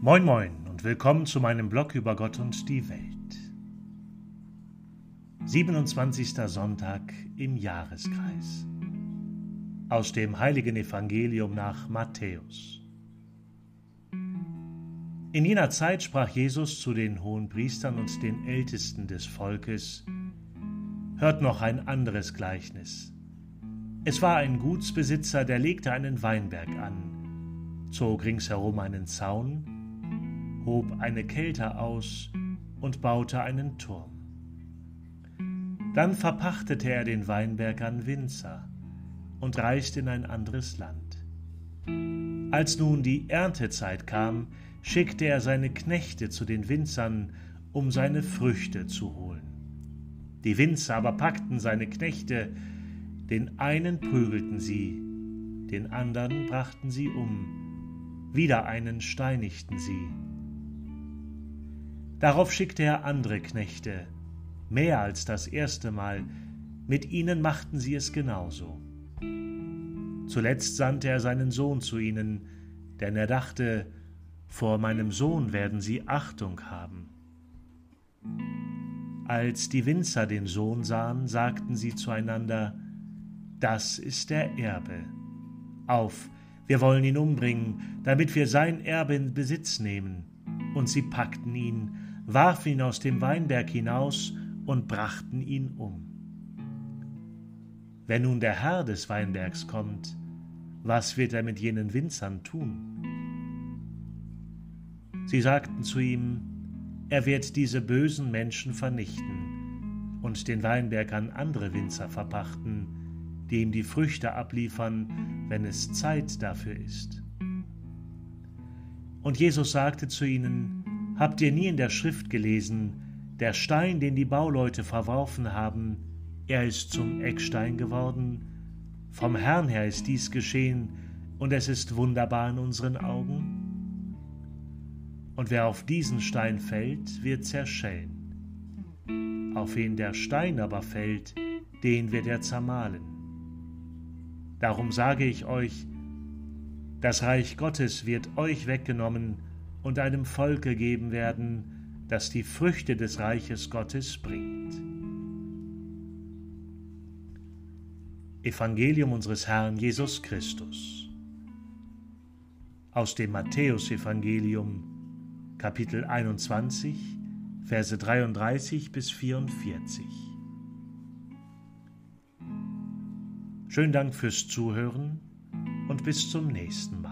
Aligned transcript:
Moin 0.00 0.24
moin 0.24 0.52
und 0.70 0.84
willkommen 0.84 1.26
zu 1.26 1.40
meinem 1.40 1.68
Blog 1.68 1.96
über 1.96 2.14
Gott 2.14 2.38
und 2.38 2.68
die 2.68 2.88
Welt. 2.88 3.36
27. 5.44 6.34
Sonntag 6.46 7.12
im 7.36 7.56
Jahreskreis. 7.56 8.64
Aus 9.88 10.12
dem 10.12 10.38
heiligen 10.38 10.76
Evangelium 10.76 11.52
nach 11.52 11.88
Matthäus. 11.88 12.80
In 15.32 15.44
jener 15.44 15.68
Zeit 15.70 16.04
sprach 16.04 16.28
Jesus 16.28 16.80
zu 16.80 16.94
den 16.94 17.24
hohen 17.24 17.48
Priestern 17.48 17.98
und 17.98 18.22
den 18.22 18.46
Ältesten 18.46 19.08
des 19.08 19.26
Volkes, 19.26 20.06
Hört 21.16 21.42
noch 21.42 21.60
ein 21.60 21.88
anderes 21.88 22.34
Gleichnis. 22.34 23.12
Es 24.04 24.22
war 24.22 24.36
ein 24.36 24.60
Gutsbesitzer, 24.60 25.44
der 25.44 25.58
legte 25.58 25.90
einen 25.90 26.22
Weinberg 26.22 26.68
an, 26.68 27.88
zog 27.90 28.24
ringsherum 28.24 28.78
einen 28.78 29.04
Zaun, 29.08 29.74
hob 30.68 31.00
eine 31.00 31.24
Kälte 31.24 31.78
aus 31.78 32.30
und 32.78 33.00
baute 33.00 33.40
einen 33.40 33.78
Turm. 33.78 34.12
Dann 35.94 36.14
verpachtete 36.14 36.90
er 36.90 37.04
den 37.04 37.26
Weinberg 37.26 37.80
an 37.80 38.06
Winzer 38.06 38.68
und 39.40 39.56
reiste 39.56 40.00
in 40.00 40.08
ein 40.08 40.26
anderes 40.26 40.76
Land. 40.76 41.24
Als 42.50 42.78
nun 42.78 43.02
die 43.02 43.30
Erntezeit 43.30 44.06
kam, 44.06 44.48
schickte 44.82 45.24
er 45.24 45.40
seine 45.40 45.70
Knechte 45.70 46.28
zu 46.28 46.44
den 46.44 46.68
Winzern, 46.68 47.32
um 47.72 47.90
seine 47.90 48.22
Früchte 48.22 48.86
zu 48.86 49.14
holen. 49.16 50.38
Die 50.44 50.58
Winzer 50.58 50.96
aber 50.96 51.12
packten 51.12 51.60
seine 51.60 51.86
Knechte, 51.86 52.54
den 53.30 53.58
einen 53.58 54.00
prügelten 54.00 54.60
sie, 54.60 55.02
den 55.70 55.92
anderen 55.92 56.46
brachten 56.46 56.90
sie 56.90 57.08
um, 57.08 58.30
wieder 58.34 58.66
einen 58.66 59.00
steinigten 59.00 59.78
sie. 59.78 60.27
Darauf 62.20 62.52
schickte 62.52 62.82
er 62.82 63.04
andere 63.04 63.40
Knechte, 63.40 64.08
mehr 64.70 65.00
als 65.00 65.24
das 65.24 65.46
erste 65.46 65.92
Mal, 65.92 66.24
mit 66.86 67.10
ihnen 67.10 67.40
machten 67.40 67.78
sie 67.78 67.94
es 67.94 68.12
genauso. 68.12 68.80
Zuletzt 70.26 70.76
sandte 70.76 71.08
er 71.08 71.20
seinen 71.20 71.50
Sohn 71.50 71.80
zu 71.80 71.98
ihnen, 71.98 72.46
denn 72.98 73.14
er 73.14 73.26
dachte, 73.26 73.86
vor 74.46 74.78
meinem 74.78 75.12
Sohn 75.12 75.52
werden 75.52 75.80
sie 75.80 76.08
Achtung 76.08 76.60
haben. 76.62 77.08
Als 79.26 79.68
die 79.68 79.86
Winzer 79.86 80.26
den 80.26 80.46
Sohn 80.46 80.84
sahen, 80.84 81.28
sagten 81.28 81.76
sie 81.76 81.94
zueinander, 81.94 82.74
Das 83.60 83.98
ist 83.98 84.30
der 84.30 84.58
Erbe. 84.58 85.04
Auf, 85.86 86.30
wir 86.66 86.80
wollen 86.80 87.04
ihn 87.04 87.18
umbringen, 87.18 88.00
damit 88.02 88.34
wir 88.34 88.46
sein 88.46 88.84
Erbe 88.84 89.14
in 89.14 89.34
Besitz 89.34 89.78
nehmen. 89.78 90.24
Und 90.74 90.88
sie 90.88 91.02
packten 91.02 91.54
ihn, 91.54 92.07
warfen 92.28 92.72
ihn 92.72 92.82
aus 92.82 93.00
dem 93.00 93.22
Weinberg 93.22 93.70
hinaus 93.70 94.34
und 94.66 94.86
brachten 94.86 95.40
ihn 95.40 95.70
um. 95.78 96.04
Wenn 98.06 98.22
nun 98.22 98.38
der 98.38 98.62
Herr 98.62 98.84
des 98.84 99.08
Weinbergs 99.08 99.66
kommt, 99.66 100.14
was 100.82 101.16
wird 101.16 101.32
er 101.32 101.42
mit 101.42 101.58
jenen 101.58 101.94
Winzern 101.94 102.44
tun? 102.44 103.02
Sie 105.24 105.40
sagten 105.40 105.82
zu 105.82 106.00
ihm, 106.00 106.42
er 107.08 107.24
wird 107.24 107.56
diese 107.56 107.80
bösen 107.80 108.30
Menschen 108.30 108.74
vernichten 108.74 110.18
und 110.20 110.48
den 110.48 110.62
Weinberg 110.62 111.14
an 111.14 111.30
andere 111.30 111.72
Winzer 111.72 112.10
verpachten, 112.10 113.46
die 113.50 113.62
ihm 113.62 113.72
die 113.72 113.82
Früchte 113.82 114.34
abliefern, 114.34 115.46
wenn 115.48 115.64
es 115.64 115.90
Zeit 115.92 116.42
dafür 116.42 116.76
ist. 116.76 117.22
Und 119.22 119.38
Jesus 119.38 119.72
sagte 119.72 120.08
zu 120.08 120.26
ihnen, 120.26 120.77
Habt 121.18 121.40
ihr 121.40 121.52
nie 121.52 121.66
in 121.66 121.76
der 121.76 121.90
Schrift 121.90 122.30
gelesen, 122.30 123.34
der 123.38 123.52
Stein, 123.52 124.00
den 124.00 124.16
die 124.16 124.24
Bauleute 124.24 124.84
verworfen 124.84 125.52
haben, 125.52 125.96
er 126.46 126.64
ist 126.64 126.92
zum 126.92 127.20
Eckstein 127.20 127.76
geworden? 127.76 128.44
Vom 129.10 129.36
Herrn 129.36 129.68
her 129.68 129.86
ist 129.86 130.06
dies 130.06 130.30
geschehen, 130.30 130.90
und 131.38 131.52
es 131.52 131.68
ist 131.68 131.94
wunderbar 131.96 132.50
in 132.50 132.58
unseren 132.58 132.96
Augen? 132.96 133.58
und 135.38 135.50
wer 135.50 135.66
auf 135.66 135.84
diesen 135.84 136.20
Stein 136.20 136.58
fällt, 136.58 137.22
wird 137.22 137.44
zerschellen. 137.44 138.32
Auf 139.54 139.76
wen 139.76 139.94
der 139.94 140.12
Stein 140.12 140.58
aber 140.58 140.82
fällt, 140.82 141.36
den 141.84 142.10
wird 142.10 142.26
er 142.26 142.40
zermahlen. 142.40 143.02
Darum 144.58 144.90
sage 144.90 145.24
ich 145.24 145.44
euch, 145.44 145.86
das 147.00 147.22
Reich 147.22 147.56
Gottes 147.56 148.04
wird 148.04 148.28
euch 148.36 148.66
weggenommen 148.66 149.36
und 149.82 149.98
einem 149.98 150.24
Volk 150.24 150.62
gegeben 150.62 151.10
werden, 151.10 152.04
das 152.08 152.30
die 152.30 152.42
Früchte 152.42 152.96
des 152.96 153.18
Reiches 153.18 153.70
Gottes 153.70 154.18
bringt. 154.18 154.74
Evangelium 158.42 159.12
unseres 159.12 159.46
Herrn 159.46 159.76
Jesus 159.76 160.22
Christus 160.22 161.08
aus 162.92 163.14
dem 163.14 163.32
Matthäusevangelium 163.32 164.82
Kapitel 165.58 166.04
21, 166.04 166.96
Verse 167.64 167.96
33 167.96 168.90
bis 168.92 169.10
44. 169.10 170.04
Schönen 173.68 173.92
Dank 173.92 174.14
fürs 174.14 174.48
Zuhören 174.48 175.20
und 175.88 176.02
bis 176.02 176.30
zum 176.30 176.48
nächsten 176.48 177.00
Mal. 177.02 177.07